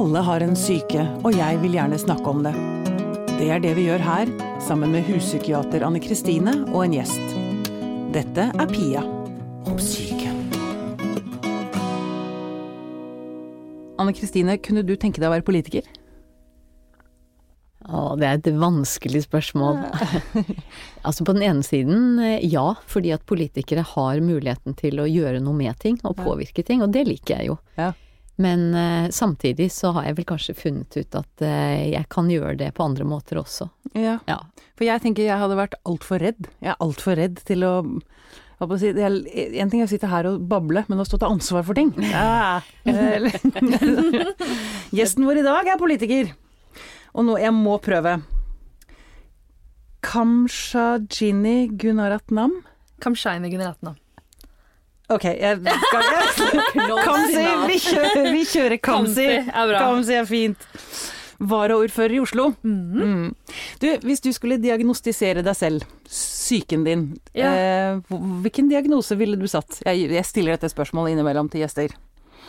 [0.00, 2.54] Alle har en syke, og jeg vil gjerne snakke om det.
[3.34, 4.30] Det er det vi gjør her,
[4.64, 7.34] sammen med huspsykiater Anne Kristine og en gjest.
[8.14, 9.02] Dette er Pia
[9.68, 10.32] om syke.
[14.00, 15.84] Anne Kristine, kunne du tenke deg å være politiker?
[17.84, 19.84] Å, det er et vanskelig spørsmål.
[21.06, 25.44] altså på den ene siden eh, ja, fordi at politikere har muligheten til å gjøre
[25.44, 27.64] noe med ting og påvirke ting, og det liker jeg jo.
[27.76, 27.92] Ja.
[28.40, 32.56] Men eh, samtidig så har jeg vel kanskje funnet ut at eh, jeg kan gjøre
[32.62, 33.68] det på andre måter også.
[33.92, 34.16] Ja.
[34.30, 34.38] Ja.
[34.78, 36.48] For jeg tenker jeg hadde vært altfor redd.
[36.62, 37.74] Jeg er altfor redd til å
[38.60, 39.14] hva si, er,
[39.56, 41.94] En ting er å sitte her og bable, men å stå til ansvar for ting
[42.10, 42.60] ja.
[44.98, 46.34] Gjesten vår i dag er politiker.
[47.16, 48.18] Og nå, jeg må prøve.
[50.04, 52.60] Kamshajini Gunaratnam.
[53.00, 53.96] Kamshaini Gunaratnam.
[55.10, 59.26] Ok, jeg skal Kamsi, vi kjører, vi kjører Kamzy.
[59.50, 60.68] Kamzy er er fint.
[61.40, 62.50] Varaordfører i Oslo.
[62.62, 63.30] Mm.
[63.80, 67.48] Du, hvis du skulle diagnostisere deg selv, psyken din, Ja.
[67.54, 68.00] eh,
[68.44, 69.80] hvilken diagnose ville du satt?
[69.86, 71.94] Jeg, jeg stiller dette spørsmålet innimellom til gjester.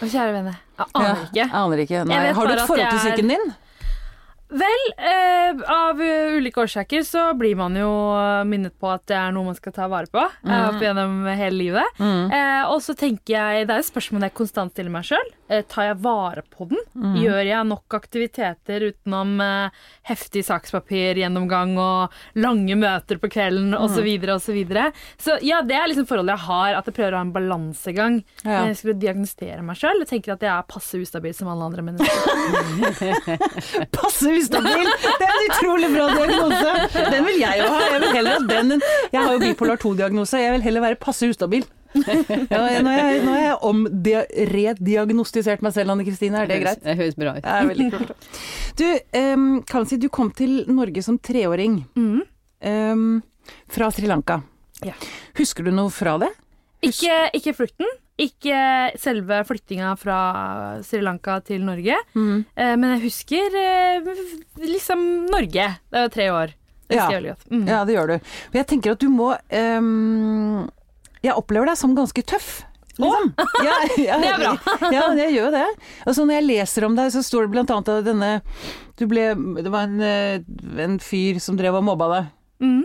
[0.01, 0.53] Å, kjære vene.
[0.81, 1.37] Jeg aner ikke.
[1.39, 2.03] Ja, aner ikke.
[2.09, 2.21] Nei.
[2.27, 3.53] Jeg Har du et forhold til er- psyken din?
[4.51, 9.15] Vel, eh, av uh, ulike årsaker så blir man jo uh, minnet på at det
[9.15, 12.01] er noe man skal ta vare på eh, opp gjennom hele livet.
[12.01, 15.29] Eh, og så tenker jeg, det er et spørsmål jeg konstant stiller meg sjøl.
[15.51, 16.81] Eh, tar jeg vare på den?
[17.19, 19.79] Gjør jeg nok aktiviteter utenom eh,
[20.09, 23.99] heftig sakspapirgjennomgang og lange møter på kvelden osv.
[24.01, 27.19] Så, videre, og så, ja, det er liksom forholdet jeg har, at jeg prøver å
[27.19, 28.19] ha en balansegang.
[28.41, 28.63] Ja.
[28.69, 30.01] Jeg skulle diagnostere meg sjøl.
[30.09, 32.09] Tenker at jeg er passe ustabil som alle andre mennesker.
[33.97, 34.89] Passe ustabil!
[35.21, 36.71] Det er en utrolig bra diagnose!
[37.13, 37.83] Den vil jeg jo ha.
[37.87, 40.41] Jeg vil heller ha den enn Jeg har jo bipolar 2-diagnose.
[40.41, 41.65] Jeg vil heller være passe ustabil.
[41.91, 46.43] Ja, nå har jeg, jeg omrediagnostisert meg selv, Anne Kristine.
[46.43, 46.83] Er det greit?
[46.85, 47.43] Det høres bra ut.
[47.43, 48.11] Det er veldig kult.
[48.79, 48.85] Du,
[49.19, 51.81] um, Kansi, du kom til Norge som treåring.
[51.99, 52.21] Mm.
[52.61, 53.21] Um,
[53.71, 54.39] fra Sri Lanka.
[54.85, 54.95] Ja.
[55.37, 56.31] Husker du noe fra det?
[56.85, 57.89] Ikke, ikke flukten.
[58.21, 58.57] Ikke
[59.01, 60.17] selve flyttinga fra
[60.85, 61.95] Sri Lanka til Norge.
[62.13, 64.09] Eh, men jeg husker eh,
[64.61, 65.69] liksom Norge.
[65.89, 66.53] Det var tre år.
[66.91, 67.05] Det Ja.
[67.09, 67.45] jeg veldig godt.
[67.51, 67.67] Mm.
[67.71, 68.17] Ja, det gjør du.
[68.51, 70.69] Men jeg tenker at du må um,
[71.23, 72.49] Jeg opplever deg som ganske tøff.
[72.99, 73.31] Liksom.
[73.63, 73.77] Ja,
[74.09, 74.53] ja, Det er bra.
[74.95, 75.65] ja, jeg gjør det.
[76.05, 78.31] Altså, når jeg leser om deg, så står det blant annet at denne
[78.99, 79.31] du ble,
[79.63, 80.43] Det var en, eh,
[80.83, 82.29] en fyr som drev og mobba deg.
[82.61, 82.83] Mm.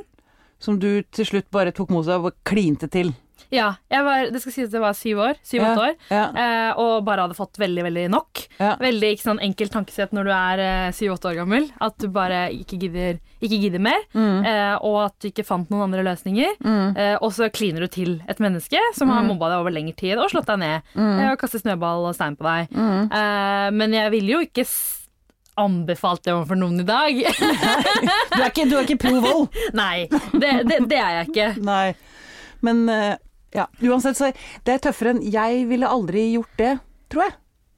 [0.62, 3.10] Som du til slutt bare tok mot deg og klinte til.
[3.54, 5.38] Ja, var, det skal sies at jeg var syv år.
[5.46, 5.94] Syv-åtte år.
[6.10, 8.42] Eh, og bare hadde fått veldig, veldig nok.
[8.82, 11.68] Veldig ikke sånn enkelt tankesett når du er eh, syv-åtte år gammel.
[11.84, 14.02] At du bare ikke gidder, ikke gidder mer.
[14.16, 14.42] Mm.
[14.50, 16.58] Eh, og at du ikke fant noen andre løsninger.
[16.66, 20.18] Eh, og så kliner du til et menneske som har mobba deg over lengre tid
[20.18, 20.92] og slått deg ned.
[20.98, 22.74] Eh, og kastet snøball og stein på deg.
[22.76, 24.66] Eh, men jeg ville jo ikke
[25.56, 27.16] anbefalt det overfor noen i dag.
[28.36, 29.46] Du er ikke, du er ikke pro vold?
[29.76, 30.04] Nei,
[30.36, 31.46] det, det, det er jeg ikke.
[31.64, 31.94] Nei.
[32.66, 33.14] Men eh,
[33.56, 34.30] ja, uansett så
[34.64, 36.74] Det er tøffere enn Jeg ville aldri gjort det,
[37.12, 37.36] tror jeg.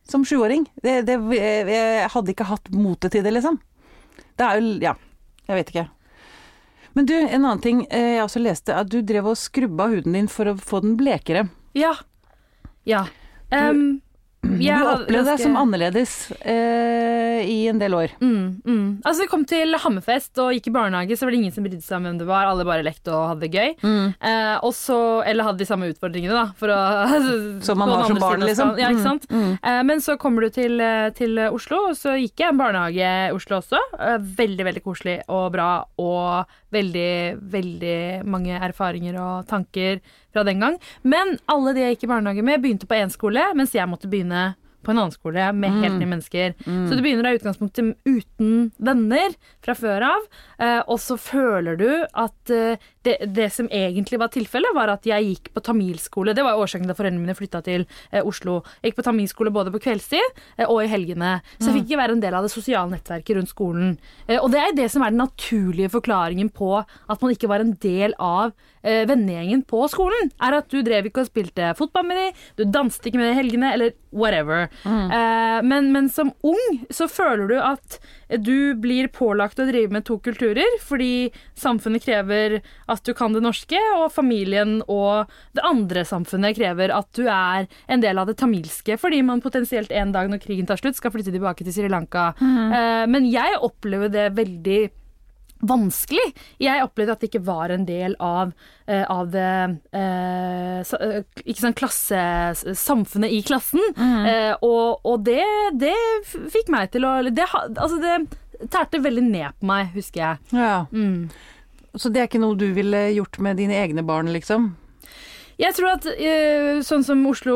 [0.08, 0.64] Som sjuåring.
[0.82, 3.60] Det, det, jeg hadde ikke hatt motet til det, liksom.
[4.38, 4.94] Det er jo Ja,
[5.48, 5.86] jeg vet ikke.
[6.96, 10.16] Men du, en annen ting eh, jeg også leste, at du drev og skrubba huden
[10.16, 11.44] din for å få den blekere.
[11.78, 11.92] Ja.
[12.88, 13.04] Ja.
[13.52, 14.00] Um,
[14.62, 18.14] jeg du opplevde deg som annerledes eh, i en del år.
[18.22, 18.86] Mm, mm.
[19.02, 21.84] Altså, vi kom til Hammerfest og gikk i barnehage, så var det ingen som brydde
[21.84, 22.48] seg om hvem du var.
[22.48, 23.74] Alle bare lekte og hadde det gøy.
[23.82, 24.14] Mm.
[24.30, 24.98] Eh, også,
[25.28, 26.46] eller hadde de samme utfordringene, da.
[26.58, 26.80] For å,
[27.66, 28.74] Som man har som barn, liksom.
[28.80, 29.28] Ja, ikke sant?
[29.30, 29.56] Mm.
[29.58, 33.12] Eh, men så kommer du til, eh, til Oslo, og så gikk jeg en barnehage
[33.28, 33.82] i Oslo også.
[33.98, 37.98] Eh, veldig, veldig koselig og bra, og veldig, veldig
[38.28, 40.02] mange erfaringer og tanker
[40.34, 40.78] fra den gang.
[41.02, 44.10] Men alle de jeg gikk i barnehage med, begynte på én skole, mens jeg måtte
[44.10, 44.52] begynne
[44.88, 46.54] på en annen skole med helt nye mennesker.
[46.64, 49.34] Så du begynner av i utgangspunktet uten venner
[49.64, 50.28] fra før av,
[50.64, 55.06] eh, og så føler du at eh, det, det som egentlig var tilfellet, var at
[55.08, 56.34] jeg gikk på tamilskole.
[56.36, 58.60] Det var årsaken da foreldrene mine flytta til eh, Oslo.
[58.78, 61.38] Jeg gikk på tamilskole både på kveldstid og i helgene.
[61.58, 63.94] Så jeg fikk ikke være en del av det sosiale nettverket rundt skolen.
[64.28, 67.64] Eh, og det er det som er den naturlige forklaringen på at man ikke var
[67.64, 68.54] en del av
[68.88, 70.32] eh, vennegjengen på skolen.
[70.40, 73.36] Er at du drev ikke og spilte fotball med dem, du danset ikke med dem
[73.36, 74.68] i helgene, eller whatever.
[74.88, 77.98] Eh, men, men som ung så føler du at
[78.44, 82.58] du blir pålagt å drive med to kulturer, fordi samfunnet krever
[82.88, 87.68] at du kan det norske, og familien og det andre samfunnet krever at du er
[87.88, 91.14] en del av det tamilske, fordi man potensielt en dag når krigen tar slutt, skal
[91.14, 92.30] flytte tilbake til Sri Lanka.
[92.38, 94.80] Eh, men jeg opplever det veldig
[95.60, 96.32] vanskelig.
[96.62, 98.52] Jeg opplevde at det ikke var en del av,
[98.88, 99.52] uh, av det
[99.96, 102.22] uh, eh, ikke sånn klasse,
[102.78, 103.82] samfunnet i klassen.
[103.98, 105.44] Eh, og og det,
[105.78, 105.94] det
[106.26, 110.58] fikk meg til å Det, altså det tærte veldig ned på meg, husker jeg.
[110.58, 110.86] Ja.
[110.90, 111.28] Mm.
[111.98, 114.72] Så det er ikke noe du ville gjort med dine egne barn, liksom?
[115.58, 117.54] Jeg tror at eh, sånn som Oslo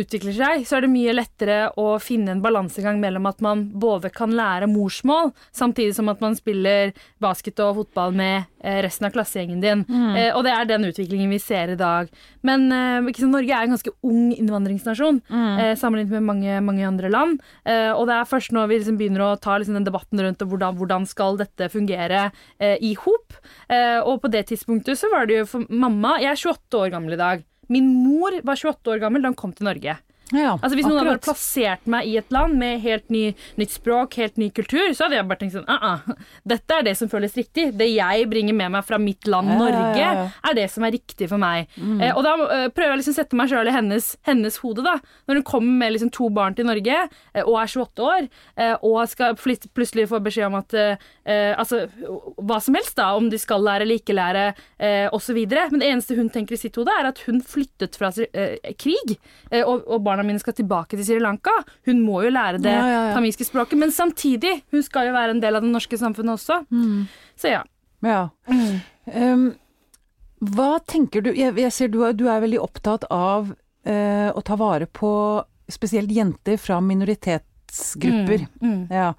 [0.00, 4.08] utvikler seg, så er det mye lettere å finne en balansegang mellom at man både
[4.14, 9.12] kan lære morsmål, samtidig som at man spiller basket og fotball med eh, resten av
[9.12, 9.84] klassegjengen din.
[10.16, 12.08] Eh, og det er den utviklingen vi ser i dag.
[12.46, 17.40] Men Norge er en ganske ung innvandringsnasjon eh, sammenlignet med mange, mange andre land.
[17.66, 20.76] Og det er først nå vi liksom begynner å ta liksom den debatten rundt hvordan,
[20.78, 22.28] hvordan skal dette fungere
[22.62, 23.34] i hop.
[24.06, 27.16] Og på det tidspunktet så var det jo for mamma Jeg er 28 år gammel
[27.16, 27.25] i dag.
[27.72, 29.96] Min mor var 28 år gammel da hun kom til Norge.
[30.34, 33.28] Ja, Altså Hvis noen hadde plassert meg i et land med helt ny,
[33.60, 36.16] nytt språk, helt ny kultur, så hadde jeg bare tenkt sånn uh -uh.
[36.42, 37.76] Dette er det som føles riktig.
[37.78, 40.90] Det jeg bringer med meg fra mitt land, Ja, Norge, ja, er det som er
[40.90, 41.68] riktig for meg.
[41.78, 44.82] Eh, og da eh, prøver jeg liksom å sette meg sjøl i hennes, hennes hode,
[44.82, 44.98] da.
[45.28, 48.76] Når hun kommer med liksom to barn til Norge eh, og er 28 år, eh,
[48.82, 51.86] og skal plutselig få beskjed om at eh, eh, Altså
[52.36, 53.14] hva som helst, da.
[53.14, 55.36] Om de skal lære eller ikke lære, eh, osv.
[55.70, 58.10] Men det eneste hun tenker i sitt hode, er at hun flyttet fra
[58.78, 59.18] krig,
[59.52, 61.52] og, og barna mine skal tilbake til Sri Lanka.
[61.86, 63.14] Hun må jo lære det Ja, ja, ja.
[63.14, 66.62] tamilske språket, men samtidig, hun skal jo være en del av det norske samfunnet også.
[67.36, 67.62] Så ja.
[68.04, 68.28] Ja.
[69.06, 69.54] Um,
[70.52, 74.56] hva tenker du Jeg, jeg ser du du er veldig opptatt av uh, å ta
[74.60, 75.10] vare på
[75.72, 78.46] spesielt jenter fra minoritetsgrupper.
[78.60, 78.82] Mm.
[78.92, 79.14] Ja.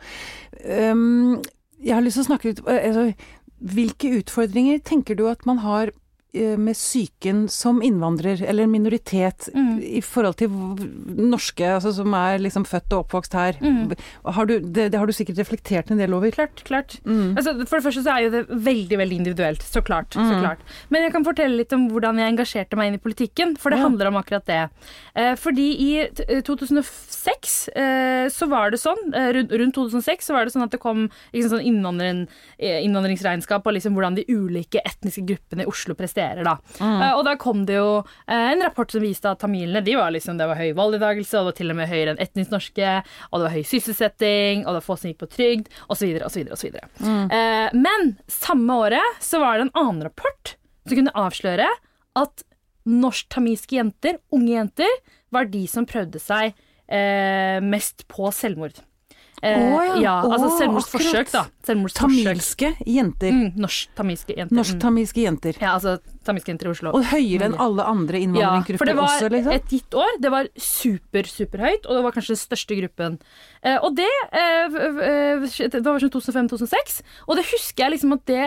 [0.63, 1.41] Um,
[1.81, 3.09] jeg har lyst til å snakke ut eh, altså,
[3.57, 5.91] Hvilke utfordringer tenker du at man har
[6.33, 9.79] med psyken som innvandrer eller minoritet Mm.
[9.81, 13.53] i forhold til norske, altså som er liksom født og oppvokst her?
[13.62, 13.95] Mm.
[14.25, 16.29] Har du, det, det har du sikkert reflektert en del over?
[16.31, 16.97] Klart, klart.
[17.06, 17.35] Mm.
[17.38, 19.62] Altså, for det første så er jo det veldig veldig individuelt.
[19.63, 20.12] Så klart.
[20.13, 20.41] så Mm.
[20.44, 20.59] klart.
[20.89, 23.80] Men jeg kan fortelle litt om hvordan jeg engasjerte meg inn i politikken, for det
[23.80, 23.88] Ja.
[23.88, 24.69] handler om akkurat det.
[25.15, 30.33] Eh, fordi i eh, 2006 eh, så var det sånn, eh, rundt, rundt 2006 så
[30.35, 32.27] var det sånn at det kom liksom sånn innvandring,
[32.59, 36.44] eh, innvandringsregnskap og liksom hvordan de ulike etniske gruppene i Oslo presterer.
[36.44, 36.58] da.
[36.81, 40.12] Eh, og da kom det jo eh, en rapport som viste at tamilene de var
[40.12, 42.94] liksom, det var høy valgdeltakelse, og det var til og med høyere enn etnisk norske,
[43.31, 46.18] og det var høy sysselsetting, og det var få som gikk på trygd, osv.
[46.25, 46.48] osv.
[46.58, 46.78] osv.
[47.78, 50.56] Men samme året så var det en annen rapport
[50.88, 51.68] som kunne avsløre
[52.18, 52.44] at
[52.88, 55.00] norsk-tamilske jenter, unge jenter,
[55.30, 56.54] var de som prøvde seg
[56.88, 58.80] eh, mest på selvmord.
[59.42, 60.16] Eh, oh, ja.
[60.25, 61.44] altså Å, selvmordsforsøk, da.
[61.68, 62.24] Selvmordsforsøk.
[62.25, 63.36] Tamilske jenter.
[63.36, 64.54] Mm, Norsk-tamilske jenter.
[64.56, 64.57] Mm.
[64.57, 65.60] Norsk-tamilske jenter.
[65.62, 66.94] Ja, altså tamilske jenter i Oslo.
[66.98, 69.54] Og høyere enn alle andre Ja, for det var også, liksom?
[69.54, 70.18] et gitt år.
[70.24, 73.19] Det var super, superhøyt, og det var kanskje den største gruppen.
[73.62, 75.48] Eh, og det, eh, eh,
[75.78, 78.44] det var sånn 2005-2006, og det husker jeg liksom at det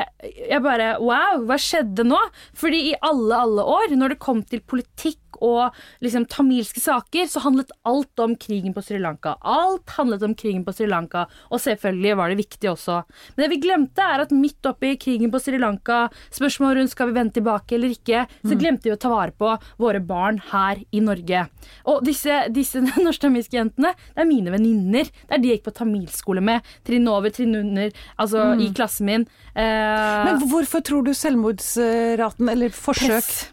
[0.51, 2.19] Jeg bare Wow, hva skjedde nå?
[2.57, 7.43] Fordi i alle, alle år, når det kom til politikk og liksom tamilske saker, så
[7.45, 9.37] handlet alt om krigen på Sri Lanka.
[9.41, 13.01] Alt handlet om krigen på Sri Lanka, og selvfølgelig var det viktig også.
[13.37, 16.03] Men det vi glemte, er at midt oppi krigen på Sri Lanka,
[16.35, 19.53] spørsmål rundt skal vi vende tilbake eller ikke, så glemte vi å ta vare på
[19.81, 21.47] våre barn her i Norge.
[21.91, 25.09] Og disse, disse norsk-tamilske jentene, det er mine venninner.
[25.27, 26.67] Det er de jeg gikk på tamilskole med.
[26.87, 27.91] Trinn over, trinn under,
[28.21, 29.27] altså i klassen min.
[29.55, 33.53] Eh, Men hvorfor tror du selvmordsraten, eller forsøk press.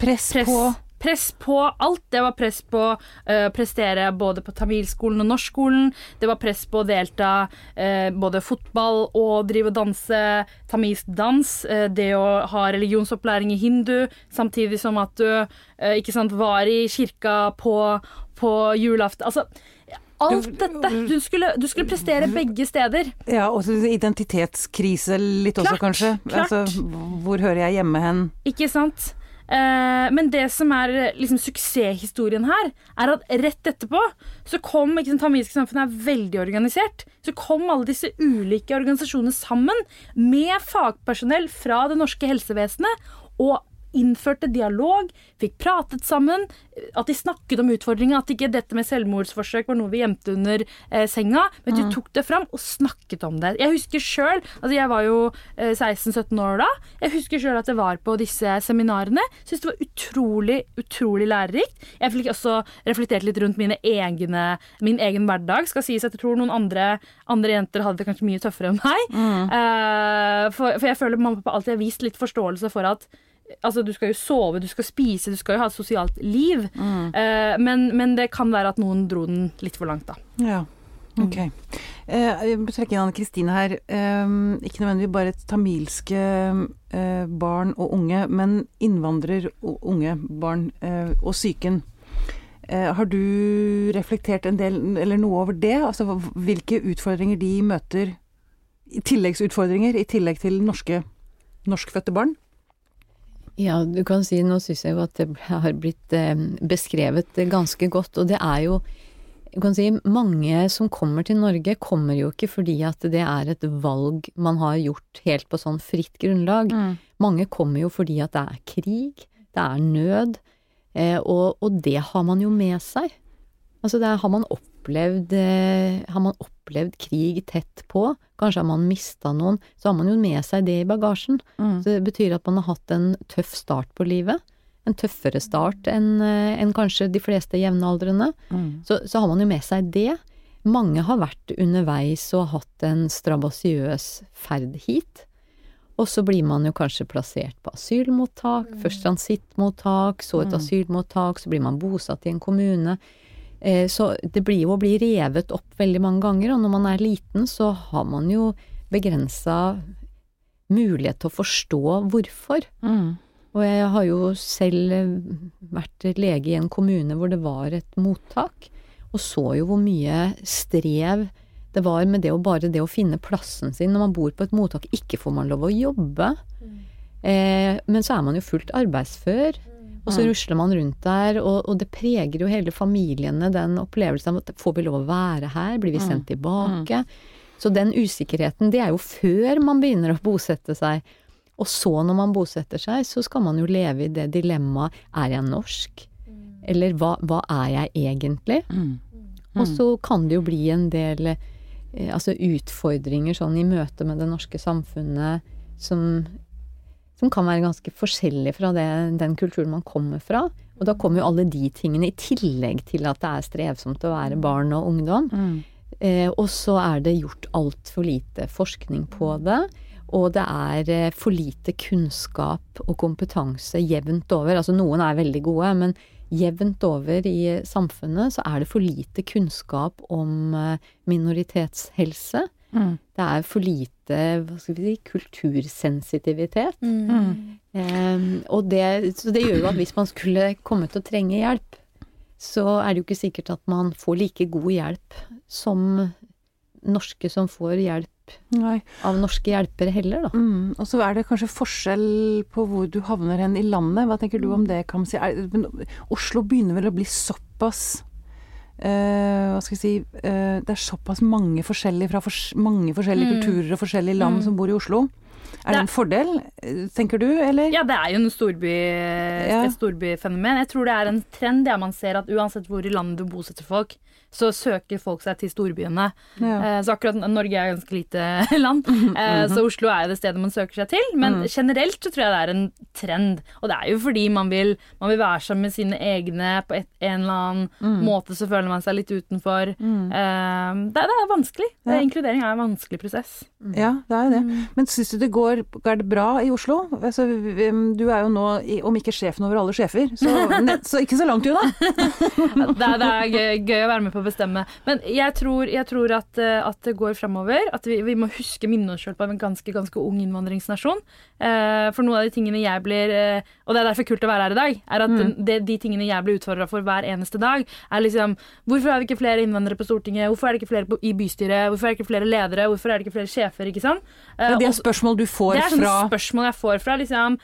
[0.00, 0.46] Press, Press.
[0.48, 0.60] på
[1.00, 2.02] Press på alt.
[2.12, 2.96] Det var press på å
[3.56, 5.90] prestere både på tamilskolen og norskskolen.
[6.20, 10.20] Det var press på å delta uh, både fotball og drive og danse
[10.70, 11.54] tamilsk dans.
[11.64, 16.68] Uh, det å ha religionsopplæring i hindu, samtidig som at du eh, ikke sant, var
[16.70, 17.74] i kirka på,
[18.38, 19.26] på julaften.
[19.28, 19.46] Altså,
[20.20, 20.90] alt dette.
[21.08, 23.12] Du skulle, du skulle prestere begge steder.
[23.30, 26.12] Ja, og identitetskrise litt også, kanskje.
[26.26, 26.52] klart.
[26.52, 26.84] Altså,
[27.24, 28.28] hvor hører jeg hjemme hen?
[28.48, 29.14] Ikke sant?
[29.50, 32.70] Eh, men det som er eh, liksom, suksesshistorien her,
[33.02, 34.02] er at rett etterpå
[34.46, 37.04] så kom ikke sant, Tamilske samfunnet er veldig organisert.
[37.26, 43.58] Så kom alle disse ulike organisasjonene sammen med fagpersonell fra det norske helsevesenet og
[43.96, 46.46] innførte dialog, fikk pratet sammen,
[46.96, 50.64] at de snakket om utfordringer, at ikke dette med selvmordsforsøk var noe vi gjemte under
[50.64, 53.54] eh, senga, men de tok det fram og snakket om det.
[53.60, 55.18] Jeg husker sjøl, altså jeg var jo
[55.56, 56.68] eh, 16-17 år da,
[57.04, 61.86] jeg husker sjøl at jeg var på disse seminarene, Syns det var utrolig, utrolig lærerikt.
[62.00, 64.44] Jeg fikk også reflektert litt rundt mine egne,
[64.84, 66.94] min egen hverdag, skal sies at jeg tror noen andre,
[67.30, 69.16] andre jenter hadde det kanskje mye tøffere enn meg,
[69.50, 73.06] Eh, for, for jeg føler mamma og pappa alltid har vist litt forståelse for at
[73.62, 76.66] Altså, du skal jo sove, du skal spise, du skal jo ha et sosialt liv.
[76.76, 80.14] Eh, men, men det kan være at noen dro den litt for langt, da.
[80.38, 80.60] Ja,
[81.20, 81.36] ok.
[82.06, 83.74] Eh, Jeg må trekke inn Anne Kristine her.
[83.88, 84.34] Eh,
[84.66, 91.32] Ikke nødvendigvis bare tamilske eh, barn og unge, men innvandrer og unge barn eh, og
[91.34, 91.82] psyken.
[92.70, 95.74] Eh, Har du reflektert en del, eller noe over det?
[95.82, 98.14] Altså hvilke utfordringer de møter,
[99.04, 101.02] tilleggsutfordringer, i tillegg til norske,
[101.70, 102.36] norskfødte barn?
[103.60, 107.90] Ja, du kan si, nå syns jeg jo at det har blitt eh, beskrevet ganske
[107.92, 108.80] godt, og det er jo
[109.50, 113.50] du kan si, mange som kommer til Norge, kommer jo ikke fordi at det er
[113.50, 116.70] et valg man har gjort helt på sånn fritt grunnlag.
[117.18, 120.38] Mange kommer jo fordi at det er krig, det er nød,
[120.94, 123.10] eh, og, og det har man jo med seg.
[123.82, 126.59] Altså, det har man opplevd eh, Har man opplevd
[126.98, 130.78] krig tett på, kanskje har man mista noen, så har man jo med seg det
[130.82, 131.40] i bagasjen.
[131.82, 134.40] Så det betyr at man har hatt en tøff start på livet.
[134.88, 138.32] En tøffere start enn en kanskje de fleste jevnaldrende.
[138.88, 140.16] Så, så har man jo med seg det.
[140.64, 145.26] Mange har vært underveis og hatt en strabasiøs ferd hit.
[146.00, 151.50] Og så blir man jo kanskje plassert på asylmottak, først transittmottak, så et asylmottak, så
[151.52, 152.96] blir man bosatt i en kommune.
[153.60, 156.86] Eh, Så det blir jo å bli revet opp veldig mange ganger, og når man
[156.86, 158.54] er liten så har man jo
[158.90, 159.78] begrensa
[160.70, 162.64] mulighet til å forstå hvorfor.
[163.52, 165.14] Og jeg har jo selv eh,
[165.74, 168.68] vært lege i en kommune hvor det var et mottak,
[169.12, 171.28] og så jo hvor mye strev
[171.74, 174.42] det var med det å bare det å finne plassen sin når man bor på
[174.46, 174.86] et mottak.
[174.94, 176.32] Ikke får man lov å jobbe,
[177.22, 179.58] eh, men så er man jo fullt arbeidsfør.
[180.06, 184.32] Og så rusler man rundt der, og, og det preger jo hele familiene, den opplevelsen
[184.32, 187.02] av at får vi lov å være her, blir vi sendt tilbake?
[187.60, 191.04] Så den usikkerheten, det er jo før man begynner å bosette seg.
[191.60, 195.34] Og så når man bosetter seg, så skal man jo leve i det dilemmaet er
[195.34, 196.06] jeg norsk?
[196.70, 198.62] Eller hva, hva er jeg egentlig?
[199.60, 204.20] Og så kan det jo bli en del eh, altså utfordringer sånn i møte med
[204.22, 205.42] det norske samfunnet
[205.80, 206.24] som,
[207.20, 208.88] som kan være ganske forskjellig fra det,
[209.20, 210.46] den kulturen man kommer fra.
[210.80, 214.14] Og da kommer jo alle de tingene i tillegg til at det er strevsomt å
[214.14, 215.28] være barn og ungdom.
[216.00, 219.60] Eh, og så er det gjort altfor lite forskning på det.
[220.16, 224.56] Og det er eh, for lite kunnskap og kompetanse jevnt over.
[224.56, 225.94] Altså noen er veldig gode, men
[226.30, 230.88] jevnt over i samfunnet så er det for lite kunnskap om eh,
[232.72, 233.06] minoritetshelse.
[233.20, 236.78] Det er for lite hva skal vi si, kultursensitivitet.
[236.80, 238.86] Eh, og det,
[239.18, 241.76] så det gjør jo at hvis man skulle komme til å trenge hjelp,
[242.40, 245.84] så er det jo ikke sikkert at man får like god hjelp som
[246.80, 248.78] norske som får hjelp Nei.
[249.04, 250.30] av norske hjelpere heller, da.
[250.32, 250.76] Mm.
[250.78, 252.06] Og så er det kanskje forskjell
[252.52, 254.06] på hvor du havner hen i landet.
[254.08, 255.18] Hva tenker du om det, Kamzy?
[256.14, 258.00] Oslo begynner vel å bli såpass
[258.82, 259.94] eh, Hva skal jeg si
[260.24, 264.56] uh, Det er såpass mange forskjellige fra fors mange forskjellige kulturer og forskjellige land som
[264.58, 265.08] bor i Oslo.
[265.66, 266.28] Er det en fordel,
[266.62, 267.68] eh, tenker du, eller?
[267.74, 269.64] Ja, det er jo storby, Ja.
[269.64, 270.60] et storbyfenomen.
[270.62, 273.24] Jeg tror det er en trend ja, man ser at uansett hvor i landet du
[273.28, 273.96] bosetter folk,
[274.30, 276.08] så søker folk seg til storbyene.
[276.38, 276.56] Ja.
[276.62, 278.24] Eh, Så akkurat Norge er ganske lite
[278.64, 278.86] land,
[279.18, 281.08] eh, så Oslo er jo det stedet man søker seg til.
[281.18, 283.42] Men generelt så tror jeg det er en trend.
[283.62, 286.78] Og det er jo fordi man vil, man vil være sammen med sine egne på
[286.78, 289.74] et, en eller annen måte, så føler man seg litt utenfor.
[289.74, 291.68] Eh, Det, det er vanskelig.
[291.88, 291.98] Ja.
[292.04, 293.34] Inkludering er en vanskelig prosess.
[293.76, 294.42] Ja, det er jo det.
[294.78, 296.86] Men syns du det går Er det bra i Oslo?
[297.02, 298.46] Altså, du er jo nå,
[298.88, 300.32] om ikke sjefen over alle sjefer, så,
[300.90, 301.66] så ikke så langt unna.
[302.78, 304.64] det, det er gøy å være med på å bestemme.
[304.86, 307.66] Men jeg tror, jeg tror at, eh, at det går framover.
[307.72, 311.00] At vi, vi må huske minne oss selv på en ganske, ganske ung innvandringsnasjon.
[311.40, 314.28] Eh, for noe av de tingene jeg blir eh, Og det er derfor kult å
[314.28, 314.80] være her i dag.
[314.90, 315.44] Er at Mm.
[315.44, 318.36] de, De tingene jeg blir utfordra for hver eneste dag, er liksom
[318.68, 320.28] Hvorfor er det ikke flere innvandrere på Stortinget?
[320.30, 321.70] Hvorfor er det ikke flere på, i bystyret?
[321.72, 322.68] Hvorfor er det ikke flere ledere?
[322.70, 323.66] Hvorfor er det ikke flere sjefer?
[323.72, 324.04] Ikke sant?
[324.38, 326.96] Eh, Det er spørsmål du får fra det er sånne fra spørsmål jeg får fra
[327.00, 327.38] liksom,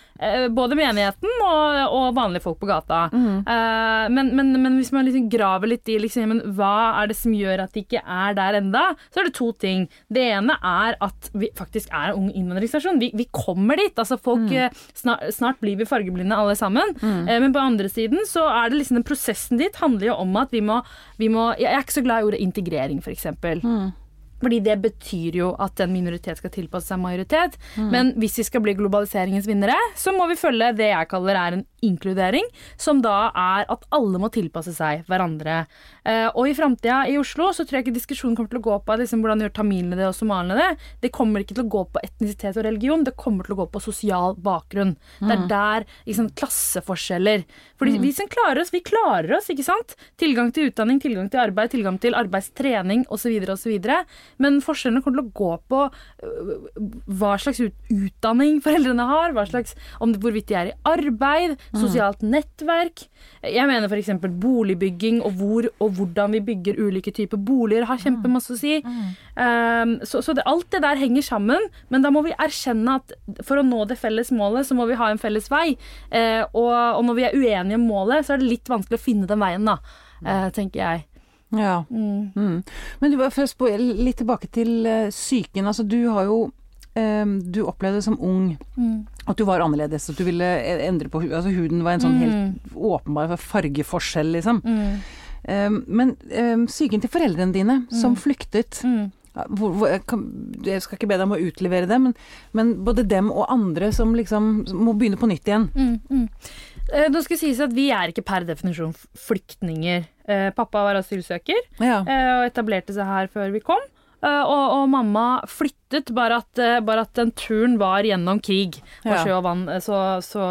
[0.55, 3.01] både menigheten og, og vanlige folk på gata.
[3.13, 3.39] Mm.
[3.47, 7.17] Eh, men, men, men hvis man liksom graver litt i liksom, men hva er det
[7.19, 9.87] som gjør at de ikke er der enda, så er det to ting.
[10.13, 13.01] Det ene er at vi faktisk er en ung innvandringsstasjon.
[13.03, 13.95] Vi, vi kommer dit.
[13.97, 14.81] altså folk, mm.
[14.97, 16.95] snart, snart blir vi fargeblinde alle sammen.
[17.03, 17.29] Mm.
[17.43, 20.53] men på andre siden så er det liksom den prosessen dit handler jo om at
[20.55, 20.81] vi må,
[21.21, 23.29] vi må Jeg er ikke så glad i ordet integrering, f.eks.
[24.43, 27.57] Fordi det betyr jo at en minoritet skal tilpasse seg majoritet.
[27.93, 31.57] Men hvis vi skal bli globaliseringens vinnere, så må vi følge det jeg kaller er
[31.57, 32.47] en inkludering,
[32.81, 35.63] som da er at alle må tilpasse seg hverandre.
[36.07, 38.79] Eh, og i framtida i Oslo så tror jeg ikke diskusjonen kommer til å gå
[38.87, 40.89] på liksom, hvordan gjør tamilene det og somalene det.
[41.05, 43.69] Det kommer ikke til å gå på etnisitet og religion, det kommer til å gå
[43.75, 44.97] på sosial bakgrunn.
[45.21, 47.47] Det er der liksom, klasseforskjeller.
[47.79, 49.97] Fordi vi som klarer oss, vi klarer oss, ikke sant?
[50.21, 53.37] Tilgang til utdanning, tilgang til arbeid, tilgang til arbeidstrening osv.
[53.53, 53.77] osv.
[54.43, 55.83] men forskjellene kommer til å gå på
[56.27, 56.67] øh,
[57.19, 62.25] hva slags utdanning foreldrene har, hva slags, om det, hvorvidt de er i arbeid, sosialt
[62.27, 63.07] nettverk.
[63.47, 64.13] Jeg mener f.eks.
[64.43, 68.79] boligbygging og hvor og hvordan vi bygger ulike typer boliger har kjempemasse å si.
[69.37, 73.15] Um, så så det, alt det der henger sammen, men da må vi erkjenne at
[73.47, 75.77] for å nå det felles målet, så må vi ha en felles vei.
[76.11, 79.07] Uh, og, og når vi er uenige om målet, så er det litt vanskelig å
[79.07, 79.79] finne den veien, da,
[80.25, 81.07] uh, tenker jeg.
[81.55, 81.85] Ja.
[81.91, 82.33] Mm.
[82.35, 82.63] Mm.
[83.01, 85.67] Men for å spå litt tilbake til eh, psyken.
[85.71, 86.39] Altså, du har jo
[86.97, 89.07] eh, Du opplevde som ung Mm.
[89.27, 92.19] at du var annerledes, at du ville e- endre på Altså huden var en sånn
[92.21, 94.61] helt åpenbar fargeforskjell, liksom.
[94.65, 94.99] Mm.
[95.49, 96.17] Um, men
[96.67, 99.13] psyken til foreldrene dine, som flyktet Mm.
[99.55, 100.25] hvor, hvor, jeg, kan,
[100.65, 102.15] jeg skal ikke be deg om å utlevere det, men,
[102.53, 105.69] men både dem og andre som liksom må begynne på nytt igjen.
[105.77, 106.29] Mm, mm.
[106.93, 110.07] Eh, Nå skal det sies at Vi er ikke per definisjon flyktninger.
[110.29, 112.01] Eh, pappa var asylsøker Ja.
[112.03, 113.79] eh, og etablerte seg her før vi kom.
[114.25, 118.81] Eh, og, og mamma flyttet, bare at, eh, bare at den turen var gjennom krig
[119.05, 119.19] og Ja.
[119.25, 119.69] sjø og vann.
[119.69, 120.43] eh, Så, så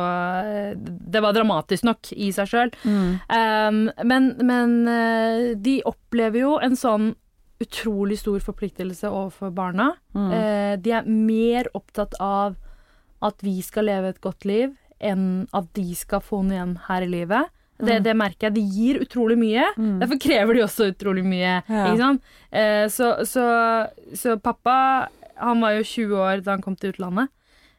[0.46, 2.72] eh, det var dramatisk nok i seg sjøl.
[2.86, 3.92] Mm.
[4.06, 4.86] men men
[5.62, 7.16] de opplever jo en sånn
[7.60, 9.94] utrolig stor forpliktelse overfor barna.
[10.14, 10.32] Mm.
[10.32, 12.56] Eh, de er mer opptatt av
[13.24, 17.02] at vi skal leve et godt liv, enn at de skal få noe igjen her
[17.02, 17.48] i livet.
[17.78, 18.54] Det, det merker jeg.
[18.56, 19.66] De gir utrolig mye.
[20.00, 21.58] Derfor krever de også utrolig mye.
[21.68, 22.12] Ja.
[22.52, 23.46] Eh, så, så,
[24.16, 27.28] så pappa han var jo 20 år da han kom til utlandet.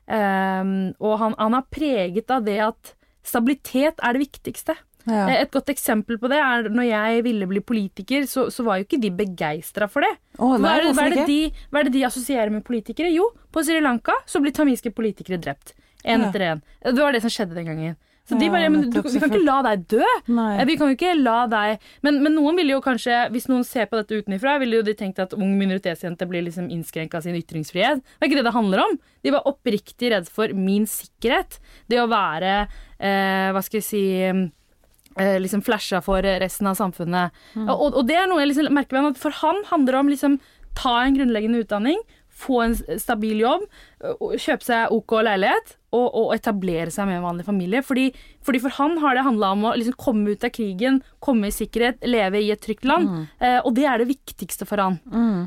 [0.06, 2.92] Eh, og han, han er preget av det at
[3.26, 4.76] stabilitet er det viktigste.
[5.06, 5.26] Ja.
[5.30, 8.80] Eh, Et godt eksempel på det er når jeg ville bli politiker, så, så var
[8.80, 10.12] jo ikke de begeistra for det.
[10.38, 12.64] Oh, nei, hva, er det, hva, er det de, hva er det de assosierer med
[12.66, 13.12] politikere?
[13.14, 15.74] Jo, på Sri Lanka så blir tamilske politikere drept.
[16.06, 16.28] Én Ja.
[16.28, 16.60] etter én.
[16.84, 17.96] Det var det som skjedde den gangen.
[18.26, 20.06] Så de Ja, bare, men du, Vi kan ikke la deg dø!
[20.34, 20.64] Nei.
[20.66, 23.86] Vi kan jo ikke la deg men, men noen ville jo kanskje, hvis noen ser
[23.90, 28.02] på dette utenfra, ville jo de tenkt at ung minoritetsjente blir liksom innskrenka sin ytringsfrihet.
[28.02, 28.98] Det er ikke det det handler om.
[29.22, 31.60] De var oppriktig redd for min sikkerhet.
[31.86, 37.34] Det å være eh, Hva skal jeg si eh, liksom flasha for resten av samfunnet.
[37.64, 40.38] Og, og det er noe jeg liksom merker at for han handler det om liksom
[40.76, 42.00] ta en grunnleggende utdanning,
[42.36, 43.62] få en stabil jobb,
[43.96, 47.80] kjøpe seg OK leilighet og, og etablere seg med en vanlig familie.
[47.84, 48.10] Fordi,
[48.44, 51.54] fordi for han har det handla om å liksom komme ut av krigen, komme i
[51.54, 53.28] sikkerhet, leve i et trygt land.
[53.40, 54.98] Eh, og det er det viktigste for han.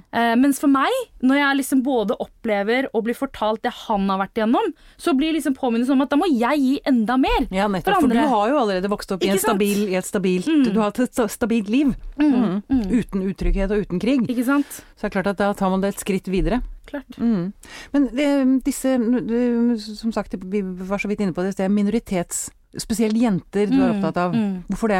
[0.10, 4.24] Eh, mens for meg, når jeg liksom både opplever og blir fortalt det han har
[4.24, 7.46] vært igjennom, så blir liksom påminnelsen om at da må jeg gi enda mer.
[7.54, 8.00] Ja, nettopp.
[8.00, 8.26] For, andre.
[8.26, 11.04] du har jo allerede vokst opp i, en stabil, i et stabilt Du har hatt
[11.06, 11.94] et stabilt liv.
[12.18, 12.64] Mm.
[12.90, 14.26] Uten utrygghet og uten krig.
[14.40, 16.64] Så det er klart at da tar man det et skritt videre.
[16.90, 17.18] Klart.
[17.18, 17.52] Mm.
[17.94, 18.96] Men eh, disse,
[20.00, 22.48] som sagt, vi var så vidt inne på det i sted, minoritets...
[22.78, 24.36] Spesielt jenter du er opptatt av.
[24.38, 24.68] mm.
[24.70, 25.00] Hvorfor det?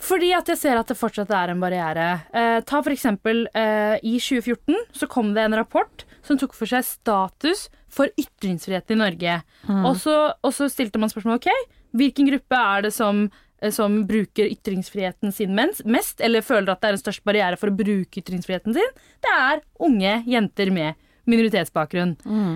[0.00, 2.06] Fordi at jeg ser at det fortsatt er en barriere.
[2.32, 6.70] Eh, ta for eksempel eh, i 2014 så kom det en rapport som tok for
[6.70, 9.36] seg status for ytringsfrihet i Norge.
[9.68, 11.50] Og, så, og så stilte man spørsmål ok,
[11.92, 16.88] hvilken gruppe er det som eh, som bruker ytringsfriheten sin mest, eller føler at det
[16.88, 22.14] er en størst barriere for å bruke ytringsfriheten sin, det er unge jenter med minoritetsbakgrunn.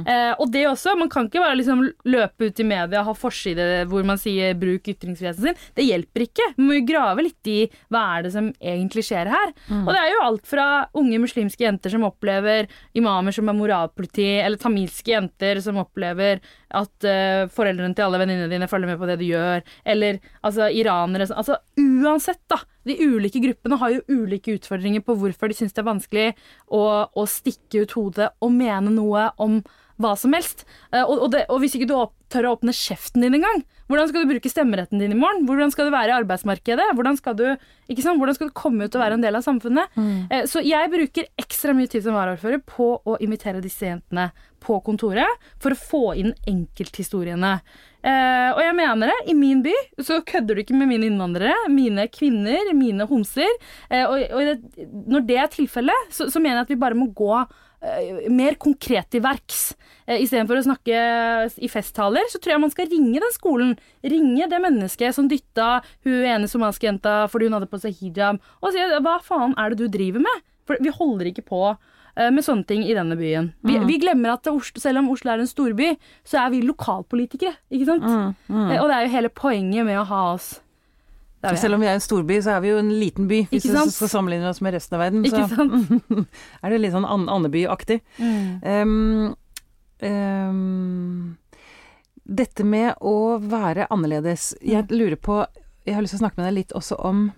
[0.09, 3.17] Eh, og det også, man kan ikke bare liksom løpe ut i media og ha
[3.17, 5.67] forside hvor man sier 'bruk ytringsfriheten sin'.
[5.77, 6.49] Det hjelper ikke.
[6.57, 7.59] Man må jo grave litt i
[7.93, 9.55] hva er det som egentlig skjer her.
[9.87, 14.29] Og det er jo alt fra unge muslimske jenter som opplever imamer som er moralpoliti,
[14.43, 16.43] eller tamilske jenter som opplever
[16.77, 20.69] at uh, foreldrene til alle venninnene dine følger med på det du gjør, eller altså
[20.69, 22.61] iranere Altså uansett, da.
[22.89, 26.27] De ulike gruppene har jo ulike utfordringer på hvorfor de syns det er vanskelig
[26.73, 29.61] å, å stikke ut hodet og mene noe om
[29.99, 30.65] hva som helst.
[30.93, 33.63] Eh, og, og, det, og hvis ikke du opp, tør å åpne kjeften din engang,
[33.89, 35.47] hvordan skal du bruke stemmeretten din i morgen?
[35.49, 36.91] Hvordan skal du være i arbeidsmarkedet?
[36.93, 37.47] Hvordan skal du,
[37.89, 38.21] ikke sant?
[38.21, 39.97] Hvordan skal du komme ut og være en del av samfunnet?
[39.97, 40.45] Mm.
[40.51, 44.29] så jeg bruker ekstra mye tid som varaordfører på å invitere disse jentene
[44.61, 47.55] på kontoret for å få inn enkelthistoriene.
[47.99, 49.73] Eh, og jeg mener det, i min by
[50.05, 53.49] så kødder du ikke med mine innvandrere, mine kvinner, mine homser.
[53.91, 56.99] Eh, og og det, når det er tilfellet, så, så mener jeg at vi bare
[56.99, 57.57] må gå eh,
[58.31, 59.75] mer konkret til verks.
[60.09, 61.03] Eh, Istedenfor å snakke
[61.63, 63.77] i festtaler, så tror jeg man skal ringe den skolen.
[64.03, 68.41] Ringe det mennesket som dytta hun ene somaliske jenta fordi hun hadde på seg hijab,
[68.63, 70.43] og si hva faen er det du driver med?
[70.69, 71.63] For vi holder ikke på
[72.17, 73.53] eh, med sånne ting i denne byen.
[73.65, 75.93] Vi, vi glemmer at Oslo, selv om Oslo er en storby,
[76.27, 78.03] så er vi lokalpolitikere, ikke sant?
[78.75, 80.61] Eh, Og det er jo hele poenget med å ha oss.
[81.57, 83.45] Selv om vi er en storby, så er vi jo en liten by.
[83.53, 85.23] Hvis vi skal sammenligne oss med resten av verden.
[85.25, 86.27] Ikke så sant?
[86.63, 88.01] er det litt sånn An- Andeby-aktig.
[88.19, 88.49] Mm.
[88.67, 89.37] Um,
[90.03, 91.37] um,
[92.29, 94.99] dette med å være annerledes Jeg Mm.
[94.99, 95.47] lurer på
[95.87, 97.31] Jeg har lyst til å snakke med deg litt også om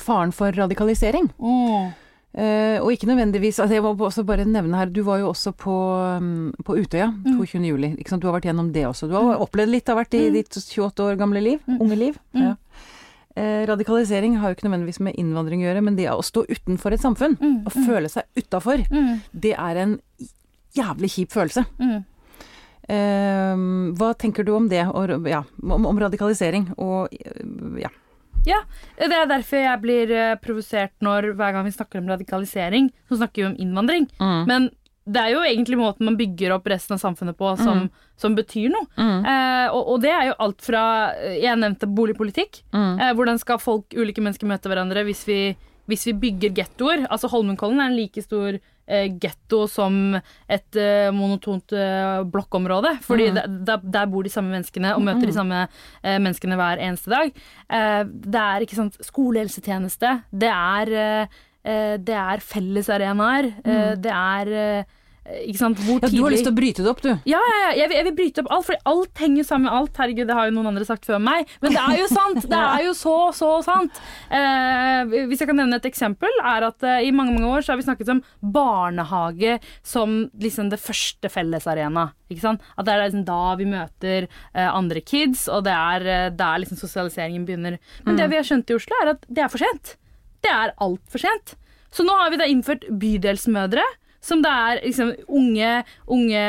[0.00, 1.28] faren for radikalisering.
[1.38, 1.92] Mm.
[2.34, 5.52] Uh, og ikke nødvendigvis altså Jeg må også bare nevne her, du var jo også
[5.54, 5.74] på,
[6.18, 7.60] um, på Utøya 22.
[7.68, 7.92] juli.
[7.94, 9.06] Du har vært gjennom det også.
[9.06, 11.60] Du har opplevd litt, har vært i ditt 28 år gamle liv.
[11.68, 12.18] Unge liv.
[12.32, 12.56] Ja.
[13.34, 16.94] Eh, radikalisering har jo ikke nødvendigvis med innvandring å gjøre, men det å stå utenfor
[16.94, 17.34] et samfunn,
[17.66, 18.84] og føle seg utafor,
[19.32, 19.96] det er en
[20.74, 21.64] jævlig kjip følelse.
[22.84, 23.56] Uh,
[23.96, 27.08] hva tenker du om det, og, ja, om, om radikalisering og
[27.80, 27.88] ja.
[28.44, 28.58] Ja,
[29.00, 33.16] det er derfor jeg blir eh, provosert når hver gang vi snakker om radikalisering, så
[33.16, 34.04] snakker vi om innvandring.
[34.20, 34.68] Men
[35.04, 37.86] det er jo egentlig måten man bygger opp resten av samfunnet på som,
[38.16, 38.86] som betyr noe.
[38.96, 42.62] Eh, og, og det er jo alt fra eh, Jeg nevnte boligpolitikk.
[42.72, 45.40] Eh, hvordan skal folk, ulike mennesker møte hverandre hvis vi,
[45.90, 47.04] hvis vi bygger gettoer?
[47.12, 50.16] Altså Holmenkollen er en like stor eh, getto som
[50.48, 52.96] et eh, monotont eh, blokkområde.
[53.04, 56.80] Fordi der, der, der bor de samme menneskene og møter de samme eh, menneskene hver
[56.80, 57.34] eneste dag.
[57.68, 60.16] Eh, det er ikke sant, skolehelsetjeneste.
[60.32, 61.26] Det er,
[61.64, 63.50] det er fellesarenaer.
[63.64, 64.02] Mm.
[64.04, 64.92] det er eh,
[65.56, 66.08] sant, ja.
[66.12, 67.08] Du har lyst til å bryte det opp, du.
[67.24, 67.70] ja, ja, ja.
[67.78, 70.00] Jeg, vil, jeg vil bryte opp alt, for alt henger sammen med alt.
[70.00, 71.48] Herregud, det har jo noen andre sagt før meg.
[71.64, 72.42] Men det er jo sant!
[72.54, 73.96] Det er jo så, så sant.
[74.28, 77.72] Eh, hvis jeg kan nevne et eksempel, er at eh, i mange mange år så
[77.72, 78.20] har vi snakket om
[78.54, 82.10] barnehage som liksom det første fellesarena.
[82.30, 82.64] Ikke sant?
[82.76, 86.62] At det er liksom da vi møter eh, andre kids, og det er eh, der
[86.62, 87.80] liksom sosialiseringen begynner.
[88.04, 89.96] Men det vi har skjønt i Oslo, er at det er for sent.
[90.44, 91.56] Det er altfor sent.
[91.94, 93.84] Så nå har vi da innført bydelsmødre.
[94.24, 95.70] Som det er liksom unge,
[96.08, 96.44] unge,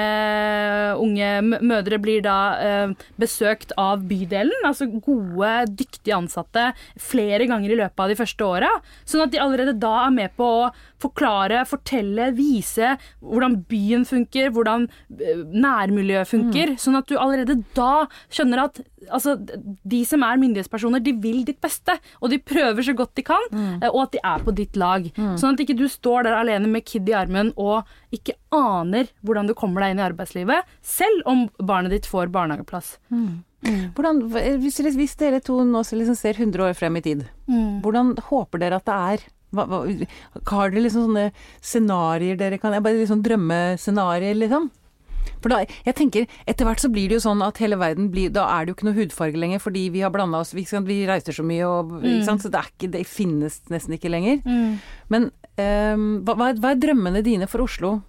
[1.04, 4.64] unge mødre blir da eh, besøkt av bydelen.
[4.64, 8.72] Altså gode, dyktige ansatte flere ganger i løpet av de første åra.
[9.04, 10.72] Sånn at de allerede da er med på å
[11.04, 14.88] forklare, fortelle, vise hvordan byen funker, hvordan
[15.20, 16.78] eh, nærmiljøet funker.
[16.80, 21.60] Sånn at du allerede da skjønner at altså, de som er myndighetspersoner, de vil ditt
[21.64, 21.98] beste.
[22.22, 23.86] Og de prøver så godt de kan, mm.
[23.92, 25.08] og at de er på ditt lag.
[25.16, 29.50] Sånn at ikke du står der alene med kid i armen og ikke aner hvordan
[29.50, 32.96] du kommer deg inn i arbeidslivet, selv om barnet ditt får barnehageplass.
[33.96, 34.22] Hvordan,
[34.62, 37.26] hvis, hvis dere to nå liksom ser 100 år frem i tid,
[37.82, 39.26] hvordan håper dere at det er?
[39.56, 39.80] Hva, hva,
[40.52, 41.30] har dere liksom sånne
[41.64, 44.68] scenarioer dere kan Bare liksom drømmescenarioer, liksom?
[45.46, 48.32] For da, jeg tenker, Etter hvert så blir det jo sånn at hele verden blir
[48.34, 50.98] Da er det jo ikke noe hudfarge lenger, fordi vi har blanda oss vi, vi
[51.06, 54.42] reiser så mye, og, ikke sant, så det, er ikke, det finnes nesten ikke lenger.
[55.14, 55.30] Men
[55.62, 58.00] um, hva, hva er- hva er drømmene dine for Oslo?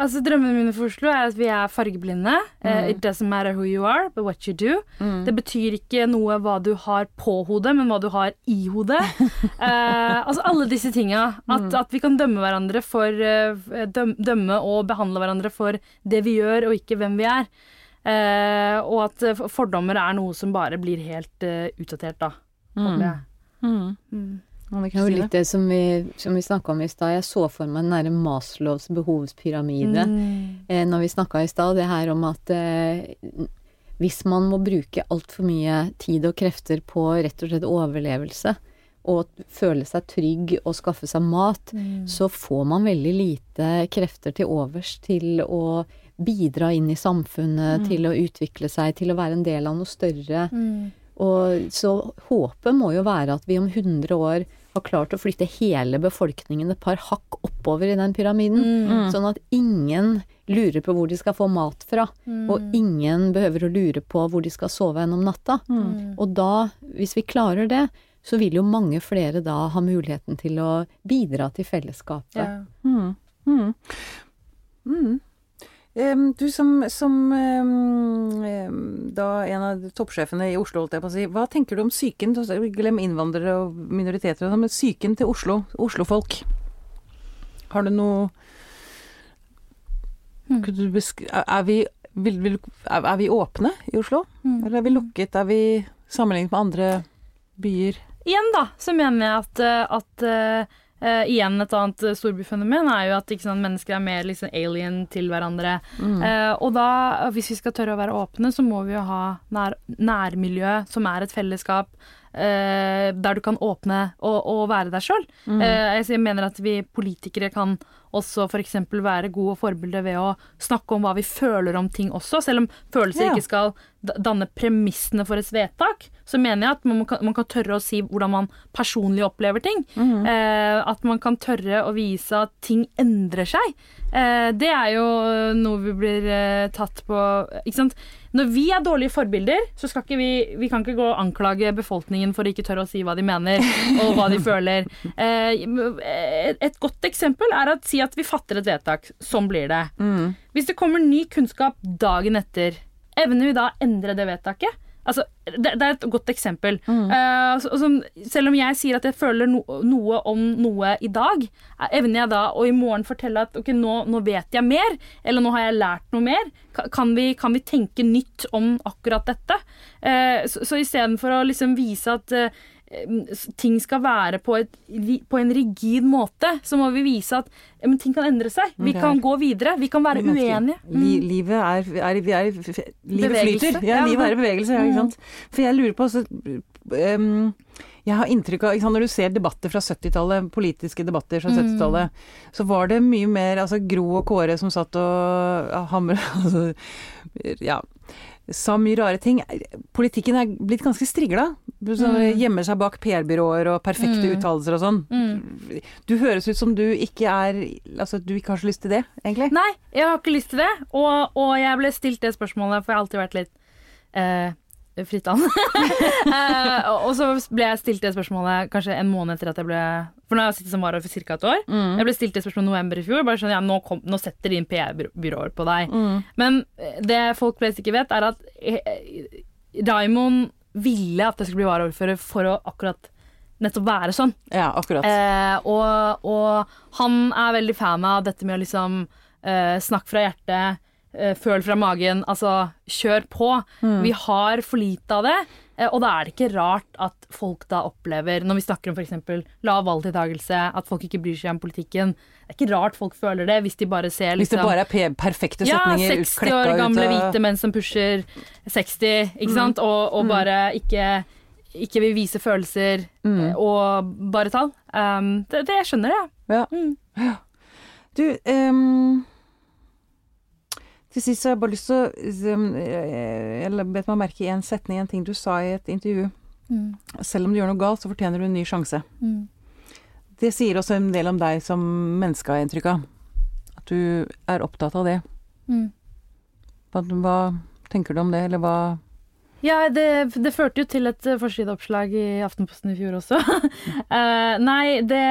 [0.00, 2.32] Altså Drømmene mine for Oslo er at vi er fargeblinde.
[2.64, 4.78] Eh, it doesn't matter who you are, but what you do.
[5.26, 9.00] Det betyr ikke noe hva du har på hodet, men hva du har i hodet.
[9.20, 11.26] uh, altså alle disse tinga.
[11.48, 15.76] At, at vi kan dømme hverandre for uh, døm, Dømme og behandle hverandre for
[16.08, 17.50] det vi gjør, og ikke hvem vi er.
[18.82, 21.44] Og at fordommer er noe som bare blir helt
[21.78, 22.32] utdatert, da.
[22.74, 23.20] Håper jeg.
[23.62, 25.82] Anne Det er jo litt det som vi,
[26.16, 27.18] som vi snakka om i stad.
[27.18, 30.06] Jeg så for meg den derre Maslows behovspyramide
[30.68, 31.76] eh, når vi snakka i stad.
[31.76, 33.02] Det her om at eh,
[34.00, 38.54] hvis man må bruke altfor mye tid og krefter på rett og slett overlevelse,
[39.12, 41.72] og føle seg trygg og skaffe seg mat,
[42.06, 45.82] så får man veldig lite krefter til overs til å
[46.22, 49.90] bidra inn i samfunnet, til å utvikle seg, til å være en del av noe
[49.90, 50.48] større.
[51.22, 51.92] Og så
[52.28, 56.70] håpet må jo være at vi om 100 år har klart å flytte hele befolkningen
[56.72, 58.62] et par hakk oppover i den pyramiden.
[59.12, 62.06] Sånn at ingen lurer på hvor de skal få mat fra.
[62.50, 65.60] Og ingen behøver å lure på hvor de skal sove gjennom natta.
[66.16, 67.86] Og da, hvis vi klarer det,
[68.22, 70.70] så vil jo mange flere da ha muligheten til å
[71.02, 72.38] bidra til fellesskapet.
[72.38, 72.64] Ja.
[74.86, 75.20] Mm.
[75.94, 76.12] Mm.
[76.12, 76.34] Mm.
[76.38, 77.30] Du som, som
[79.12, 81.92] da en av toppsjefene i Oslo, holdt jeg på å si, hva tenker du om
[81.92, 82.34] psyken?
[82.72, 86.42] Glem innvandrere og minoriteter, og sånn, men psyken til Oslo, Oslofolk.
[87.72, 88.30] Har du noe
[90.52, 90.98] Kunne du.
[91.32, 91.78] Er vi,
[92.12, 94.26] vil, vil, er, vi åpne i Oslo?
[94.44, 95.36] Eller er vi lukket?
[95.38, 95.60] Er vi
[96.12, 96.88] sammenlignet med andre
[97.62, 98.00] byer?
[98.28, 100.26] Igjen da, så mener jeg at, eh, at
[101.02, 104.52] eh, igjen et annet eh, storbyfenomen er jo at ikke sant, mennesker er mer liksom
[104.54, 105.78] alien til hverandre.
[106.00, 106.88] Eh, og da,
[107.34, 109.22] hvis vi skal tørre å være åpne, så må vi jo ha
[109.54, 111.90] nær, nærmiljø som er et fellesskap.
[112.34, 115.26] Eh, der du kan åpne og, og være deg sjøl.
[115.46, 117.78] jeg mener at vi politikere kan
[118.12, 118.74] også f.eks.
[118.92, 122.42] være gode forbilder ved å snakke om hva vi føler om ting også.
[122.44, 123.32] Selv om følelser Ja.
[123.32, 127.44] ikke skal danne premissene for et vedtak, så mener jeg at man kan, man kan
[127.44, 129.84] tørre å si hvordan man personlig opplever ting.
[129.96, 133.74] Eh, at man kan tørre å vise at ting endrer seg.
[134.12, 135.06] Eh, det er jo
[135.56, 137.16] noe vi blir eh, tatt på
[137.64, 137.96] Ikke sant.
[138.32, 140.28] Når vi er dårlige forbilder, så skal ikke vi
[140.60, 143.24] Vi kan ikke gå og anklage befolkningen for å ikke tørre å si hva de
[143.26, 143.60] mener,
[144.02, 144.88] og hva de føler.
[145.16, 145.64] Eh,
[146.64, 149.10] et godt eksempel er å si at vi fatter et vedtak.
[149.22, 149.82] Sånn blir det.
[150.56, 152.78] Hvis det kommer ny kunnskap dagen etter,
[153.20, 154.78] evner vi da å endre det vedtaket?
[155.02, 156.78] Altså, det, det, er et godt eksempel.
[156.86, 157.10] Mm.
[157.10, 157.90] Uh, så, så,
[158.30, 161.46] selv om jeg sier at jeg føler no, noe om noe i dag,
[161.90, 165.42] evner jeg da å i morgen fortelle at ok, nå, nå, vet jeg mer, eller
[165.42, 166.52] nå har jeg lært noe mer?
[166.94, 169.58] Kan vi, kan vi tenke nytt om akkurat dette?
[170.04, 172.62] Uh, så, så istedenfor å liksom vise at uh,
[173.56, 174.74] ting skal være på, et,
[175.28, 177.48] på, en rigid måte, så må vi vise at
[177.80, 178.74] ja, ting kan endre seg.
[178.76, 179.74] Vi kan gå videre.
[179.80, 180.76] Vi kan være uenige.
[180.84, 181.06] Mm.
[181.24, 182.50] Livet er, er, er
[183.08, 183.80] Livet flyter.
[183.86, 184.76] Ja, livet er i bevegelse.
[184.76, 185.16] Ja, ikke sant.
[185.50, 187.54] For jeg lurer på så, um,
[188.02, 192.52] jeg har inntrykk av, Når du ser debatter fra 70-tallet, politiske debatter fra 70-tallet, mm.
[192.58, 196.68] så var det mye mer altså Gro og Kåre som satt og hamra altså,
[197.62, 197.80] Ja
[198.50, 199.40] sa mye rare ting.
[199.94, 201.52] Politikken er blitt ganske strigla.
[201.82, 202.38] Mm.
[202.38, 204.34] Gjemmer seg bak PR-byråer og perfekte mm.
[204.36, 205.00] uttalelser og sånn.
[205.12, 205.80] Mm.
[206.10, 207.62] Du høres ut som du ikke er
[208.02, 209.50] Altså du ikke har så lyst til det, egentlig?
[209.54, 210.70] Nei, jeg har ikke lyst til det.
[210.90, 213.52] Og, og jeg ble stilt det spørsmålet, for jeg har alltid vært litt
[214.18, 214.54] eh,
[215.08, 215.40] Frittan.
[215.40, 219.82] uh, og så ble jeg stilt det spørsmålet kanskje en måned etter at jeg ble
[220.28, 221.38] For nå har jeg sittet som vara for ca.
[221.38, 221.62] et år.
[221.68, 221.94] Mm.
[222.00, 223.24] Jeg ble stilt det spørsmålet i november i fjor.
[223.28, 225.92] Bare sånn, ja, nå, kom, nå setter inn PR-byråer på deg.
[225.92, 226.18] Mm.
[226.40, 229.40] Men eh, det folk flest ikke vet, er at eh,
[229.80, 233.10] Raymond ville at jeg skulle bli varaordfører for å akkurat
[233.62, 234.32] nettopp være sånn.
[234.52, 235.06] Ja, akkurat.
[235.06, 240.26] Eh, og, og, han er veldig fan av dette med å liksom eh, snakke fra
[240.26, 242.22] hjertet føl fra magen.
[242.30, 243.50] Altså, kjør på.
[243.82, 243.98] Mm.
[244.06, 245.36] Vi har for lite av det.
[245.82, 248.98] Eh, og da er det ikke rart at folk da opplever, når vi snakker om
[248.98, 249.44] f.eks.
[249.66, 252.14] lav valgtiltakelse, at folk ikke bryr seg om politikken.
[252.14, 254.72] Det er ikke rart folk føler det, hvis de bare ser liksom Hvis det liksom
[254.72, 258.26] bare er perfekte setninger Ja, 60 år gamle ut, hvite menn som pusher
[258.68, 259.56] 60, ikke mm.
[259.56, 260.34] sant, og, og mm.
[260.34, 261.08] bare ikke,
[261.88, 263.54] ikke vil vise følelser mm.
[263.56, 264.74] og bare tall.
[264.92, 266.30] Um, det, det skjønner jeg.
[266.52, 266.64] Ja.
[266.68, 266.96] Mm.
[267.22, 267.36] ja.
[268.12, 269.22] Du, um
[271.12, 272.52] til sist har jeg bare lyst til å
[273.62, 276.30] Jeg bet meg merke i en setning, en ting du sa i et intervju.
[276.72, 276.94] Mm.
[277.20, 279.02] Selv om du gjør noe galt, så fortjener du en ny sjanse.
[279.20, 279.48] Mm.
[280.40, 281.82] Det sier også en del om deg som
[282.22, 283.04] menneske, har jeg inntrykk av.
[283.76, 284.00] At du
[284.50, 285.18] er opptatt av det.
[285.68, 285.90] Mm.
[286.92, 287.38] Hva, hva,
[287.92, 288.76] tenker du om det, eller hva
[289.62, 293.38] ja, det, det førte jo til et forsideoppslag i Aftenposten i fjor også.
[293.38, 295.22] uh, nei, det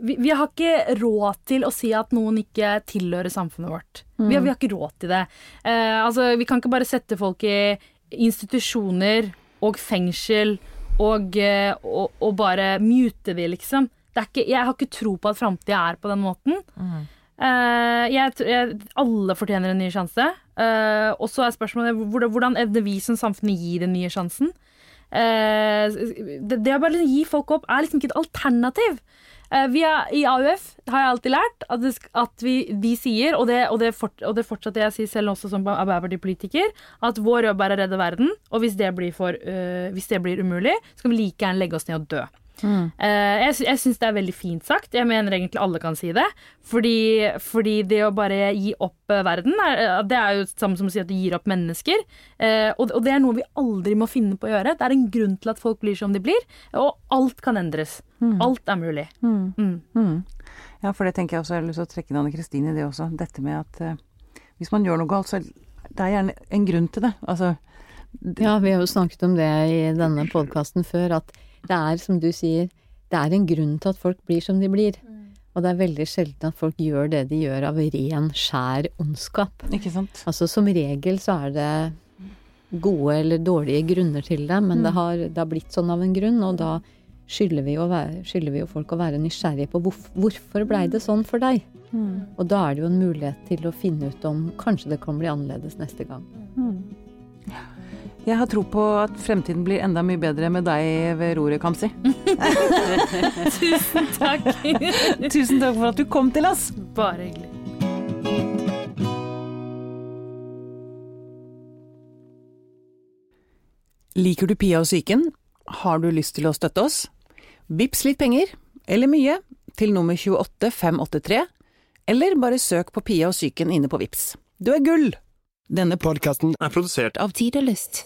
[0.00, 4.04] vi, vi, har ikke råd til å si at noen ikke tilhører samfunnet vårt.
[4.18, 4.28] Mm.
[4.28, 5.24] Vi, har, vi, har, ikke råd til det.
[5.62, 7.74] Eh, altså, vi kan ikke bare sette folk i
[8.14, 9.30] institusjoner
[9.64, 10.56] og fengsel
[11.02, 13.88] og, eh, og, og bare mute de, liksom.
[14.14, 16.60] Ikke, jeg har ikke tro på at framtida er på den måten.
[16.78, 17.06] Mm.
[17.34, 20.28] Eh, jeg, jeg, alle fortjener en ny sjanse.
[20.54, 24.52] Eh, og så er spørsmålet hvordan, evner vi som samfunn å gi den nye sjansen?
[25.14, 29.02] Eh, det, det å bare gi folk opp er liksom ikke et alternativ.
[29.54, 33.46] Eh, er, I AUF har jeg alltid lært at, det, at vi, vi, sier, og
[33.50, 36.72] det, og, det fort, og det, fortsatte jeg sier selv også som Arbeiderpartipolitiker,
[37.06, 38.32] at vår jobb er å redde verden.
[38.50, 41.62] Og hvis det blir, for, uh, hvis det blir umulig, så kan vi like gjerne
[41.62, 42.24] legge oss ned og dø.
[42.62, 42.90] Mm.
[43.00, 44.94] Uh, jeg jeg syns det er veldig fint sagt.
[44.94, 46.26] Jeg mener egentlig alle kan si det.
[46.64, 46.96] Fordi,
[47.42, 50.94] fordi det å bare gi opp uh, verden, er, det er jo samme som å
[50.94, 52.04] si at du gir opp mennesker.
[52.44, 54.76] Og, og, det er noe vi aldri må finne på å gjøre.
[54.78, 56.48] Det er en grunn til at folk blir som de blir.
[56.80, 58.00] Og alt kan endres.
[58.20, 58.38] Mm.
[58.44, 59.08] Alt er mulig.
[59.24, 59.52] Mm.
[59.56, 59.76] mm.
[59.94, 60.16] mm.
[60.84, 61.54] Ja, for det tenker jeg også.
[61.56, 63.08] Jeg har lyst til å trekke inn Anne Kristine i det også.
[63.16, 64.00] Dette med at
[64.60, 67.14] hvis man gjør noe galt, så det er gjerne en grunn til det.
[67.24, 67.54] Altså
[68.20, 71.34] ja, vi har jo snakket om det i denne podkasten før, at
[71.68, 72.70] det er, som du sier,
[73.12, 74.96] det er en grunn til at folk blir som de blir.
[75.02, 75.34] Mm.
[75.54, 79.66] Og det er veldig sjelden at folk gjør det de gjør av ren, skjær ondskap.
[79.70, 80.24] Ikke sant?
[80.28, 81.70] Altså som regel så er det
[82.82, 84.82] gode eller dårlige grunner til det, men mm.
[84.82, 86.72] det, har, det, har, blitt sånn av en grunn, og da
[87.30, 87.86] skylder vi jo,
[88.26, 91.62] skylder vi jo folk å være nysgjerrige på hvorf, hvorfor blei det sånn for deg?
[91.94, 92.34] Mm.
[92.34, 95.20] Og da er det jo en mulighet til å finne ut om kanskje det kan
[95.20, 96.26] bli annerledes neste gang.
[96.58, 97.03] Mm.
[98.24, 101.90] Jeg har tro på at fremtiden blir enda mye bedre med deg ved roret, Kamzy.
[103.58, 104.46] Tusen takk.
[105.34, 106.70] Tusen takk for at du kom til oss.
[106.96, 107.50] Bare hyggelig.
[114.14, 115.26] Liker du Pia og psyken?
[115.82, 117.02] Har du lyst til å støtte oss?
[117.68, 118.48] Vips litt penger,
[118.88, 119.36] eller mye,
[119.76, 121.42] til nummer 28583,
[122.08, 124.32] eller bare søk på Pia og psyken inne på Vips.
[124.56, 125.10] Du er gull!
[125.68, 128.04] Denne podkasten er produsert av Tid og Lyst.